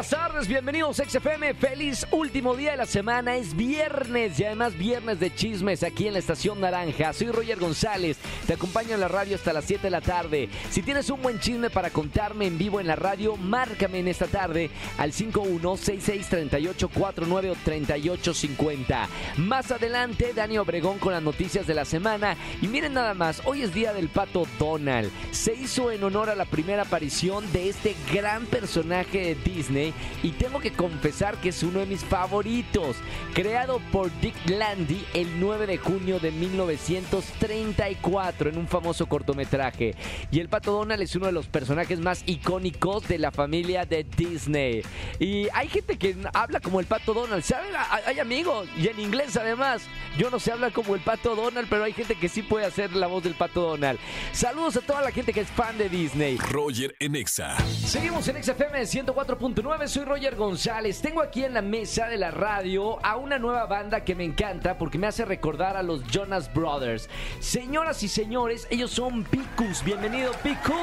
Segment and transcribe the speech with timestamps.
[0.00, 1.52] Buenas tardes, bienvenidos a XFM.
[1.52, 3.36] Feliz último día de la semana.
[3.36, 7.12] Es viernes y además viernes de chismes aquí en la estación Naranja.
[7.12, 8.16] Soy Roger González.
[8.46, 10.48] Te acompaño en la radio hasta las 7 de la tarde.
[10.70, 14.26] Si tienes un buen chisme para contarme en vivo en la radio, márcame en esta
[14.26, 19.06] tarde al 51663849 o 3850.
[19.36, 22.38] Más adelante, Dani Obregón con las noticias de la semana.
[22.62, 25.10] Y miren nada más, hoy es día del pato Donald.
[25.30, 29.89] Se hizo en honor a la primera aparición de este gran personaje de Disney
[30.22, 32.96] y tengo que confesar que es uno de mis favoritos.
[33.34, 39.94] Creado por Dick Landy el 9 de junio de 1934 en un famoso cortometraje.
[40.30, 44.04] Y el pato Donald es uno de los personajes más icónicos de la familia de
[44.04, 44.82] Disney.
[45.18, 47.70] Y hay gente que habla como el pato Donald, ¿saben?
[48.06, 49.82] Hay amigos y en inglés además.
[50.18, 52.94] Yo no sé hablar como el pato Donald, pero hay gente que sí puede hacer
[52.94, 53.98] la voz del pato Donald.
[54.32, 56.36] Saludos a toda la gente que es fan de Disney.
[56.36, 57.56] Roger en Exa.
[57.66, 61.00] Seguimos en XFM 104.9, soy Roger González.
[61.00, 64.76] Tengo aquí en la mesa de la radio a una nueva banda que me encanta
[64.78, 67.08] porque me hace recordar a los Jonas Brothers.
[67.40, 69.82] Señoras y señores, ellos son Picus.
[69.84, 70.74] Bienvenido, Picus.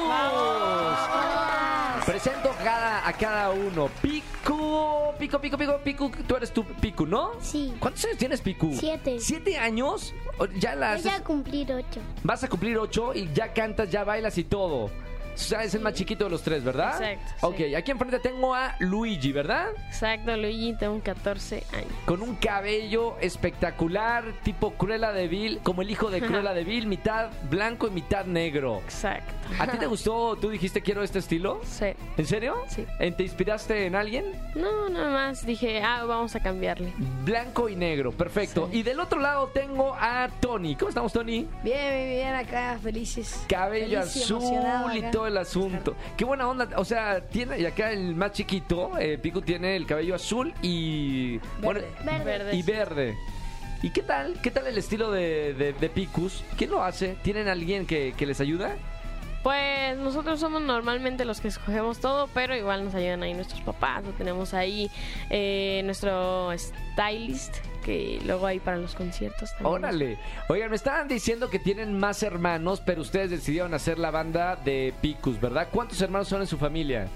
[2.06, 3.88] Presento cada- a cada uno.
[4.00, 6.10] Picu, Pico, Pico, Pico, Picu.
[6.26, 7.32] Tú eres tu Picu, ¿no?
[7.40, 7.74] Sí.
[7.78, 8.74] ¿Cuántos años tienes, Picu?
[8.78, 9.18] Siete.
[9.20, 10.14] ¿Siete años?
[10.58, 11.02] Ya las...
[11.02, 12.00] Voy a cumplir ocho.
[12.22, 14.90] Vas a cumplir ocho y ya cantas, ya bailas y todo.
[15.38, 17.00] O sea, es el más chiquito de los tres, ¿verdad?
[17.00, 17.74] Exacto, Ok, sí.
[17.76, 19.66] aquí enfrente tengo a Luigi, ¿verdad?
[19.86, 21.86] Exacto, Luigi, tengo 14 años.
[22.06, 26.86] Con un cabello espectacular, tipo Cruella de Vil, como el hijo de Cruella de Vil,
[26.88, 28.80] mitad blanco y mitad negro.
[28.84, 29.32] Exacto.
[29.60, 30.36] ¿A ti te gustó?
[30.36, 31.60] ¿Tú dijiste quiero este estilo?
[31.64, 31.86] Sí.
[32.16, 32.56] ¿En serio?
[32.68, 32.84] Sí.
[32.98, 34.24] ¿Eh, ¿Te inspiraste en alguien?
[34.56, 36.92] No, nada más dije, ah, vamos a cambiarle.
[37.24, 38.68] Blanco y negro, perfecto.
[38.72, 38.78] Sí.
[38.78, 40.74] Y del otro lado tengo a Tony.
[40.74, 41.46] ¿Cómo estamos, Tony?
[41.62, 43.44] Bien, bien, bien, acá felices.
[43.48, 45.94] Cabello Feliz azul y todo el asunto.
[46.16, 46.68] Qué buena onda.
[46.76, 51.38] O sea, tiene, y acá el más chiquito, eh, Pico, tiene el cabello azul y.
[51.62, 52.24] bueno, Verde.
[52.24, 52.56] Verde.
[52.56, 53.18] y verde.
[53.82, 54.40] ¿Y qué tal?
[54.42, 56.42] ¿Qué tal el estilo de, de- de Picus?
[56.56, 57.16] ¿Quién lo hace?
[57.22, 58.74] ¿Tienen alguien que, que les ayuda?
[59.44, 64.02] Pues nosotros somos normalmente los que escogemos todo, pero igual nos ayudan ahí nuestros papás.
[64.04, 64.90] Lo tenemos ahí
[65.30, 69.66] eh, nuestro stylist, que luego hay para los conciertos también.
[69.74, 70.18] Órale.
[70.48, 74.92] Oigan, me estaban diciendo que tienen más hermanos, pero ustedes decidieron hacer la banda de
[75.00, 75.68] Picus, ¿verdad?
[75.72, 77.08] ¿Cuántos hermanos son en su familia?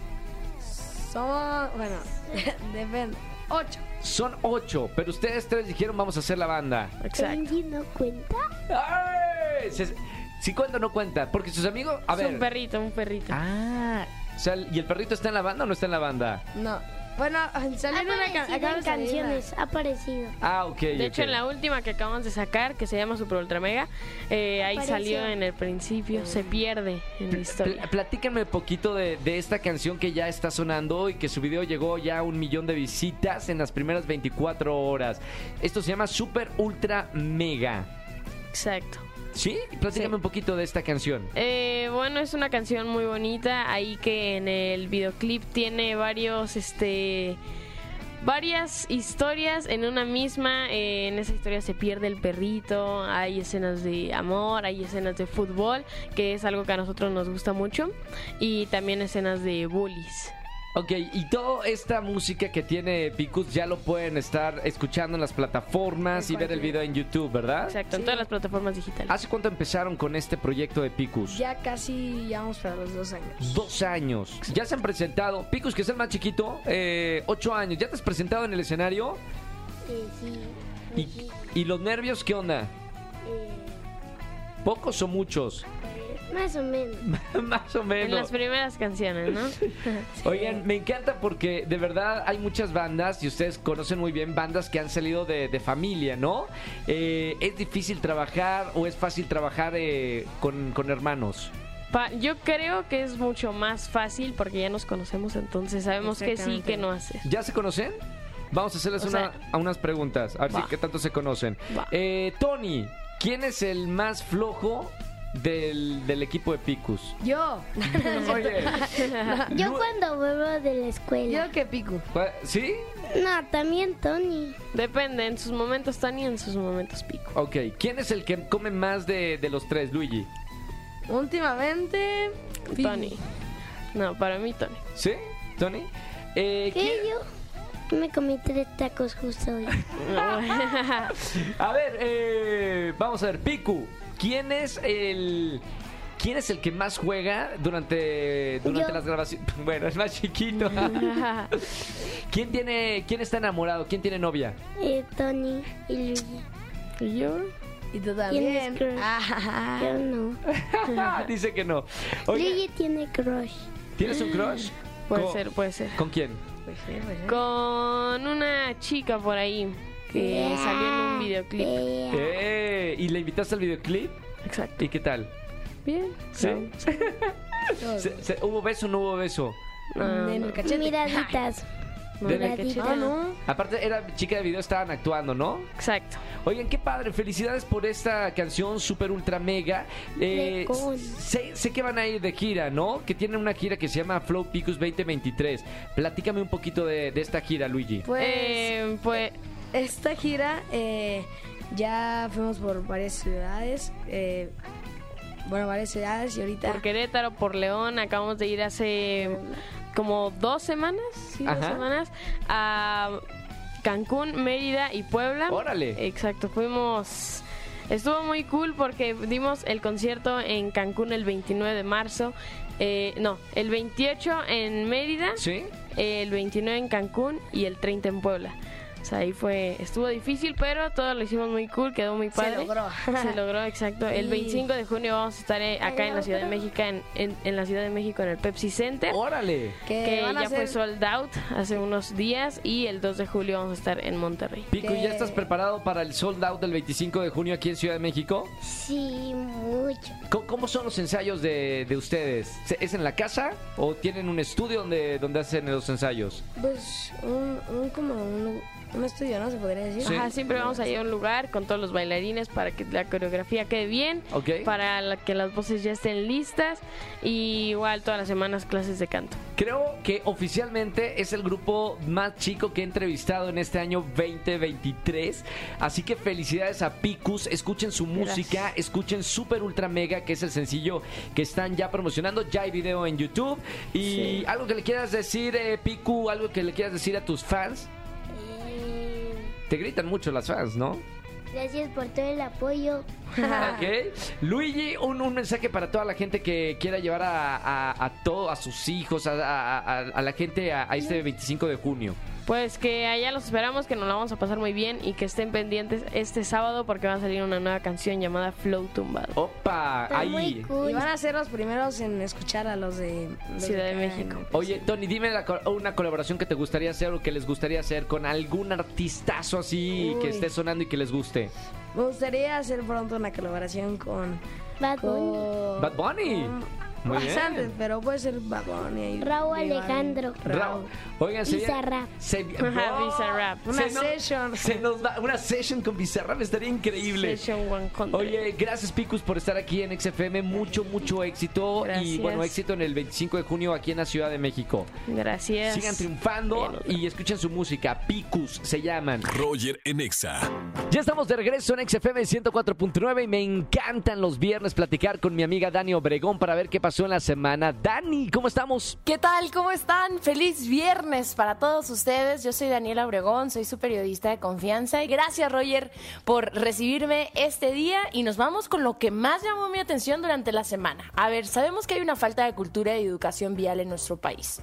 [1.12, 1.96] Somos, bueno,
[2.72, 3.16] depende.
[3.48, 3.80] Ocho.
[4.00, 6.88] Son ocho, pero ustedes tres dijeron vamos a hacer la banda.
[7.04, 7.26] Exacto.
[7.26, 8.36] ¿Angie no cuenta?
[8.70, 9.70] ¡Ay!
[9.70, 9.94] Se-
[10.40, 12.00] si cuenta o no cuenta, porque sus amigos...
[12.08, 12.26] A Es ver...
[12.32, 13.26] un perrito, un perrito.
[13.30, 15.98] Ah, o sea, ¿y el perrito está en la banda o no está en la
[16.00, 16.42] banda?
[16.56, 16.80] No.
[17.18, 17.38] Bueno,
[17.76, 20.30] salió una ca- en salir canciones, ha aparecido.
[20.40, 20.80] Ah, ok.
[20.80, 23.86] De hecho, en la última que acabamos de sacar, que se llama Super Ultra Mega,
[24.30, 27.82] eh, ahí salió en el principio, se pierde en la Pl- historia.
[27.90, 31.62] Platíquenme un poquito de, de esta canción que ya está sonando y que su video
[31.62, 35.20] llegó ya a un millón de visitas en las primeras 24 horas.
[35.60, 37.84] Esto se llama Super Ultra Mega.
[38.48, 38.98] Exacto.
[39.32, 39.59] ¿Sí?
[39.81, 40.15] Platícame Sí.
[40.15, 41.26] un poquito de esta canción.
[41.34, 43.72] Eh, bueno, es una canción muy bonita.
[43.72, 47.37] Ahí que en el videoclip tiene varios, este,
[48.25, 50.69] varias historias en una misma.
[50.71, 53.03] Eh, en esa historia se pierde el perrito.
[53.04, 55.84] Hay escenas de amor, hay escenas de fútbol,
[56.15, 57.91] que es algo que a nosotros nos gusta mucho.
[58.38, 60.32] Y también escenas de bullies.
[60.75, 65.34] Ok, y toda esta música que tiene Picus ya lo pueden estar escuchando en las
[65.34, 67.65] plataformas y ver el video en YouTube, ¿verdad?
[67.66, 68.05] Exacto, en Sí.
[68.06, 69.10] todas las plataformas digitales.
[69.10, 71.37] ¿Hace cuánto empezaron con este proyecto de Picus?
[71.37, 73.53] Ya casi llevamos para los dos años.
[73.55, 74.41] Dos años.
[74.55, 75.44] Ya se han presentado.
[75.50, 77.78] Picus, que es el más chiquito, eh, ocho años.
[77.78, 79.19] ¿Ya te has presentado en el escenario?
[79.91, 80.41] Eh, sí.
[81.03, 81.28] ¿Y, sí.
[81.54, 82.62] y los nervios qué onda?
[82.62, 83.49] Eh,
[84.65, 85.66] ¿Pocos o muchos?
[86.32, 86.97] Más o menos.
[87.43, 88.10] Más o En menos.
[88.20, 89.41] las primeras canciones, ¿no?
[90.31, 94.69] Oigan, me encanta porque de verdad hay muchas bandas y ustedes conocen muy bien bandas
[94.71, 96.47] que han salido de, de familia, ¿no?
[96.87, 101.51] Eh, ¿Es difícil trabajar o es fácil trabajar eh, con, con hermanos?
[101.91, 106.24] Pa- yo creo que es mucho más fácil porque ya nos conocemos, entonces sabemos que
[106.27, 106.66] sí, Exactamente.
[106.72, 107.21] que no hacer.
[107.28, 107.92] ¿Ya se conocen?
[108.51, 111.56] Vamos a hacerles una- sea, a unas preguntas, a ver si qué tanto se conocen.
[111.91, 112.86] Eh, Tony,
[113.18, 114.91] ¿quién es el más flojo
[115.34, 117.14] del, del equipo de Picus?
[117.24, 117.60] Yo.
[118.32, 118.64] Oye,
[119.56, 121.46] Yo cuando vuelvo de la escuela.
[121.46, 122.00] Yo que pico.
[122.12, 122.74] ¿cuál- ¿sí?
[123.22, 124.54] No, también Tony.
[124.74, 127.30] Depende, en sus momentos Tony, en sus momentos Pico.
[127.34, 130.26] Ok, ¿quién es el que come más de, de los tres, Luigi?
[131.08, 132.30] Últimamente.
[132.80, 133.18] Tony.
[133.94, 134.74] No, para mí Tony.
[134.94, 135.12] ¿Sí?
[135.58, 135.82] ¿Tony?
[136.34, 137.98] Eh, ¿Qué ¿quién- yo?
[137.98, 139.66] Me comí tres tacos justo hoy.
[141.58, 143.86] A ver, eh, vamos a ver, Piku,
[144.18, 145.60] ¿quién es el
[146.18, 148.94] quién es el que más juega durante durante Yo.
[148.94, 149.47] las grabaciones?
[149.64, 150.70] Bueno, es más chiquito.
[152.30, 153.86] ¿Quién tiene quién está enamorado?
[153.88, 154.54] ¿Quién tiene novia?
[154.80, 156.41] Eh, Tony y Luigi.
[157.00, 157.38] ¿Y yo?
[157.92, 158.97] Y tú ¿Tienes también.
[159.00, 161.24] Ah, Yo no.
[161.28, 161.84] Dice que no.
[162.26, 163.53] Oye, Luigi tiene crush.
[163.98, 164.70] ¿tienes un crush?
[165.08, 165.91] Puede ¿Con- ser, puede ser.
[165.97, 166.30] ¿Con quién?
[166.86, 166.92] sí.
[167.28, 169.74] Con una chica por ahí
[170.12, 171.66] que salió en un videoclip.
[171.66, 172.10] Yeah.
[172.14, 174.10] Eh, ¿Y le invitaste al videoclip?
[174.44, 174.84] Exacto.
[174.84, 175.28] ¿Y qué tal?
[175.84, 176.06] Bien.
[176.32, 176.48] ¿Sí?
[176.48, 177.98] Todo.
[177.98, 179.54] Se- se- ¿Hubo beso o no hubo beso?
[179.94, 180.47] No, en no.
[180.48, 180.78] el cachete.
[180.78, 181.64] Miraditas.
[182.20, 182.88] De- Miraditas.
[182.88, 183.26] Ah, no.
[183.47, 185.60] Aparte, era chica de video, estaban actuando, ¿no?
[185.74, 186.16] Exacto.
[186.44, 189.86] Oigan, qué padre, felicidades por esta canción super ultra mega.
[190.20, 190.66] Eh,
[191.18, 193.03] sé, sé que van a ir de gira, ¿no?
[193.06, 195.65] Que tienen una gira que se llama Flow Picus 2023.
[195.94, 198.03] Platícame un poquito de, de esta gira, Luigi.
[198.04, 199.30] Pues Eh, pues
[199.72, 201.24] esta gira eh,
[201.77, 203.92] ya fuimos por varias ciudades.
[204.09, 204.51] eh,
[205.47, 206.71] bueno, varias ciudades y ahorita.
[206.72, 209.36] por Querétaro, por León, acabamos de ir hace
[209.95, 211.03] como dos semanas,
[211.36, 212.10] sí, dos semanas,
[212.48, 213.10] a
[213.83, 215.51] Cancún, Mérida y Puebla.
[215.51, 216.07] Órale.
[216.07, 217.42] Exacto, fuimos...
[217.91, 222.33] Estuvo muy cool porque dimos el concierto en Cancún el 29 de marzo.
[222.78, 225.65] eh, no, el 28 en Mérida, ¿Sí?
[225.97, 228.54] el 29 en Cancún y el 30 en Puebla.
[229.03, 232.37] O sea, ahí fue, estuvo difícil, pero todo lo hicimos muy cool, quedó muy Se
[232.37, 232.57] padre.
[232.65, 232.84] logró.
[233.22, 234.09] Se logró, exacto.
[234.09, 234.31] El Sí.
[234.31, 237.37] 25 de junio vamos a estar eh, acá en la Ciudad de México, en, en-
[237.45, 239.72] en la Ciudad de México en el Pepsi Center, Órale.
[239.87, 243.27] Que, que van a ya fue sold out hace unos días y el 2 de
[243.27, 244.65] julio vamos a estar en Monterrey.
[244.71, 247.77] Pico, ¿y ¿ya estás preparado para el sold out del 25 de junio aquí en
[247.77, 248.49] Ciudad de México?
[248.63, 250.13] Sí, mucho.
[250.31, 252.57] ¿Cómo, cómo son los ensayos de, de ustedes?
[252.66, 256.45] ¿Se- ¿Es en la casa o tienen un estudio donde, donde hacen los ensayos?
[256.61, 258.61] Pues un, un como un,
[258.94, 259.50] un estudio, ¿no?
[259.50, 260.02] Se podría decir.
[260.02, 260.14] Sí.
[260.14, 263.04] Ajá, siempre vamos a ir a un lugar con todos los bailarines para que la
[263.06, 264.50] coreografía quede bien, Ok.
[264.64, 266.78] para la- que las voces ya estén listas
[267.23, 269.37] y igual todas las semanas clases de canto.
[269.56, 275.44] Creo que oficialmente es el grupo más chico que he entrevistado en este año 2023.
[275.80, 277.47] Así que felicidades a Picus.
[277.47, 281.02] Escuchen su música, escuchen Super Ultra Mega, que es el sencillo
[281.35, 282.49] que están ya promocionando.
[282.50, 283.59] Ya hay video en YouTube.
[283.92, 287.42] Y algo que le quieras decir, eh, Picu, algo que le quieras decir a tus
[287.44, 287.88] fans.
[289.73, 290.99] Te gritan mucho las fans, ¿no?
[291.54, 293.02] gracias por todo el apoyo.
[293.38, 294.12] Ok.
[294.42, 298.50] Luigi, un, un mensaje para toda la gente que quiera llevar a, a, a todo,
[298.50, 302.14] a sus hijos, a, la gente a, a este 25 de junio.
[302.47, 305.26] Pues que allá los esperamos, que nos la vamos a pasar muy bien y que
[305.26, 309.28] estén pendientes este sábado porque va a salir una nueva canción llamada Flow Tumbado.
[309.37, 310.62] Opa, Está muy ahí.
[310.66, 310.90] cool.
[310.90, 314.38] Y van a ser los primeros en escuchar a los de los Ciudad de México.
[314.52, 318.06] Oye, Tony, dime la una colaboración que te gustaría hacer o que les gustaría hacer
[318.09, 321.49] con algún artistazo así que esté sonando y que les guste.
[321.94, 324.40] Me gustaría hacer pronto una colaboración con.
[324.80, 325.33] Bad Bunny.
[325.33, 326.42] con Bad Bunny.
[326.42, 327.35] con- Muy bien.
[327.35, 329.59] bastantes, pero puede ser y Raúl.
[329.59, 330.33] Alejandro.
[330.45, 330.85] Raúl.
[331.19, 332.09] Oigan, se Bizarrap.
[332.19, 333.07] se- Ajá, ¡Oh!
[333.07, 333.66] Bizarrap.
[333.66, 334.57] Una Se nos- session.
[334.57, 337.37] Se nos da una session con Bizarrap, estaría increíble.
[337.37, 338.19] Session One Country.
[338.21, 342.19] Oye, gracias Picus por estar aquí en XFM, mucho, mucho éxito y Gracias.
[342.21, 344.87] bueno, éxito en el 25 de junio aquí en la Ciudad de México.
[345.07, 345.75] Gracias.
[345.75, 349.23] Sigan triunfando Bien, y escuchen su música, Picus se llaman.
[349.23, 350.40] Roger en Exa.
[350.90, 355.42] Ya estamos de regreso en XFM 104.9 y me encantan los viernes platicar con mi
[355.42, 357.72] amiga Dani Obregón para ver qué pasó en la semana.
[357.72, 358.99] Dani, ¿cómo estamos?
[359.02, 359.50] ¿Qué tal?
[359.50, 360.18] ¿Cómo están?
[360.20, 362.44] Feliz viernes para todos ustedes.
[362.44, 365.90] Yo soy Daniela Obregón, soy su periodista de confianza y gracias Roger
[366.26, 370.52] por recibirme este día y nos vamos con lo que más llamó mi atención durante
[370.52, 371.11] la semana.
[371.16, 374.61] A ver, sabemos que hay una falta de cultura y educación vial en nuestro país.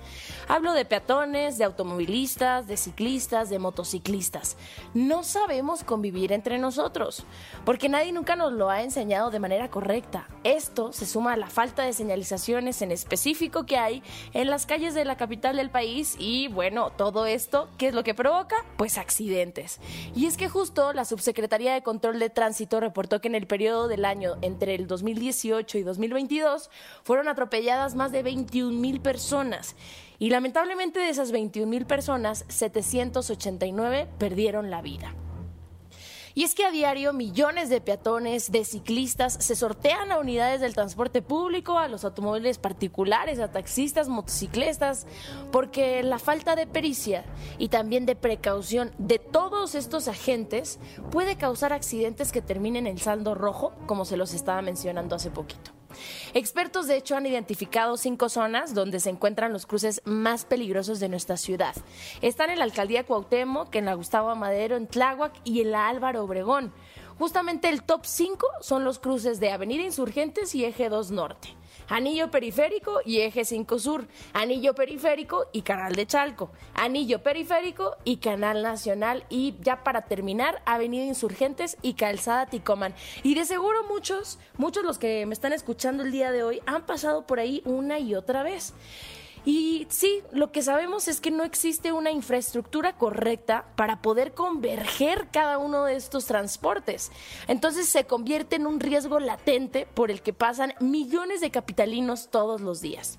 [0.48, 4.56] Hablo de peatones, de automovilistas, de ciclistas, de motociclistas.
[4.94, 7.26] No sabemos convivir entre nosotros
[7.66, 10.28] porque nadie nunca nos lo ha enseñado de manera correcta.
[10.44, 14.94] Esto se suma a la falta de señalizaciones en específico que hay en las calles
[14.94, 18.56] de la capital del país y bueno, todo esto, ¿qué es lo que provoca?
[18.78, 19.80] Pues accidentes.
[20.16, 23.88] Y es que justo la Subsecretaría de Control de Tránsito reportó que en el periodo
[23.88, 26.70] del año entre el 2018 y 2022
[27.04, 29.76] fueron atropelladas más de 21 mil personas.
[30.18, 35.14] Y lamentablemente de esas 21 mil personas, 789 perdieron la vida.
[36.40, 40.74] Y es que a diario millones de peatones, de ciclistas, se sortean a unidades del
[40.74, 45.06] transporte público, a los automóviles particulares, a taxistas, motociclistas,
[45.52, 47.26] porque la falta de pericia
[47.58, 50.80] y también de precaución de todos estos agentes
[51.12, 55.79] puede causar accidentes que terminen en saldo rojo, como se los estaba mencionando hace poquito.
[56.34, 61.10] Expertos, de hecho, han identificado cinco zonas donde se encuentran los cruces más peligrosos de
[61.10, 61.76] nuestra ciudad.
[62.22, 66.24] Están en la alcaldía Cuauhtémoc, en la Gustavo Amadero, en Tláhuac y en la Álvaro
[66.24, 66.72] Obregón.
[67.18, 71.59] Justamente el top 5 son los cruces de Avenida Insurgentes y Eje 2 Norte.
[71.90, 78.18] Anillo Periférico y Eje 5 Sur, Anillo Periférico y Canal de Chalco, Anillo Periférico y
[78.18, 82.94] Canal Nacional y ya para terminar, Avenida Insurgentes y Calzada Ticoman.
[83.24, 86.86] Y de seguro muchos, muchos los que me están escuchando el día de hoy han
[86.86, 88.74] pasado por ahí una y otra vez.
[89.52, 95.30] Y sí, lo que sabemos es que no existe una infraestructura correcta para poder converger
[95.32, 97.12] cada uno de estos transportes.
[97.48, 102.62] Entonces se convierte en un riesgo latente por el que pasan millones de capitalinos todos
[102.62, 103.18] los días.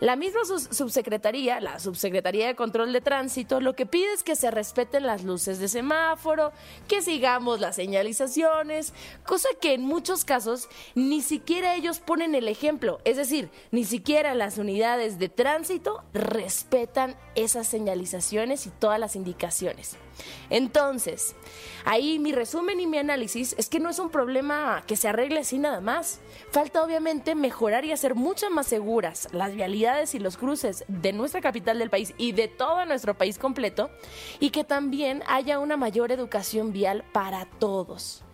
[0.00, 4.50] La misma subsecretaría, la Subsecretaría de Control de Tránsito, lo que pide es que se
[4.50, 6.52] respeten las luces de semáforo,
[6.86, 8.92] que sigamos las señalizaciones,
[9.24, 14.34] cosa que en muchos casos ni siquiera ellos ponen el ejemplo, es decir, ni siquiera
[14.34, 19.96] las unidades de tránsito respetan esas señalizaciones y todas las indicaciones.
[20.50, 21.36] Entonces,
[21.84, 25.40] ahí mi resumen y mi análisis es que no es un problema que se arregle
[25.40, 26.20] así nada más.
[26.50, 31.40] Falta obviamente mejorar y hacer mucho más seguras las vialidades y los cruces de nuestra
[31.40, 33.90] capital del país y de todo nuestro país completo
[34.40, 38.25] y que también haya una mayor educación vial para todos.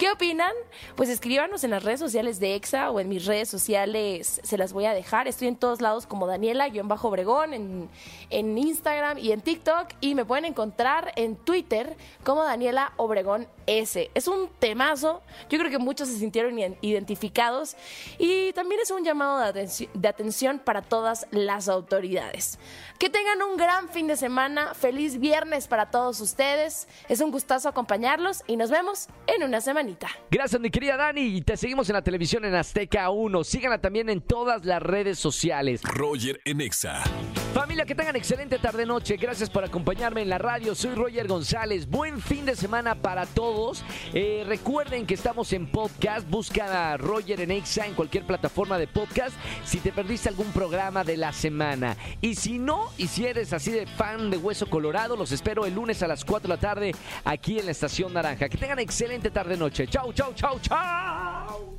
[0.00, 0.54] ¿Qué opinan?
[0.96, 4.72] Pues escríbanos en las redes sociales de EXA o en mis redes sociales, se las
[4.72, 5.28] voy a dejar.
[5.28, 7.90] Estoy en todos lados como Daniela-Obregón, en,
[8.30, 9.88] en Instagram y en TikTok.
[10.00, 14.10] Y me pueden encontrar en Twitter como Daniela Obregón S.
[14.14, 15.20] Es un temazo.
[15.50, 17.76] Yo creo que muchos se sintieron identificados.
[18.18, 22.58] Y también es un llamado de atención para todas las autoridades.
[22.98, 24.72] Que tengan un gran fin de semana.
[24.72, 26.88] Feliz viernes para todos ustedes.
[27.10, 29.89] Es un gustazo acompañarlos y nos vemos en una semana.
[30.30, 31.22] Gracias, mi querida Dani.
[31.22, 33.44] Y te seguimos en la televisión en Azteca 1.
[33.44, 35.82] Síganla también en todas las redes sociales.
[35.82, 37.02] Roger Enexa.
[37.60, 39.18] Familia, que tengan excelente tarde-noche.
[39.18, 40.74] Gracias por acompañarme en la radio.
[40.74, 41.86] Soy Roger González.
[41.86, 43.84] Buen fin de semana para todos.
[44.14, 46.26] Eh, recuerden que estamos en podcast.
[46.26, 49.36] Busca a Roger Enexa en cualquier plataforma de podcast
[49.66, 51.98] si te perdiste algún programa de la semana.
[52.22, 55.74] Y si no, y si eres así de fan de Hueso Colorado, los espero el
[55.74, 56.94] lunes a las 4 de la tarde
[57.26, 58.48] aquí en la Estación Naranja.
[58.48, 59.86] Que tengan excelente tarde-noche.
[59.86, 61.78] Chau, chau, chau, chau.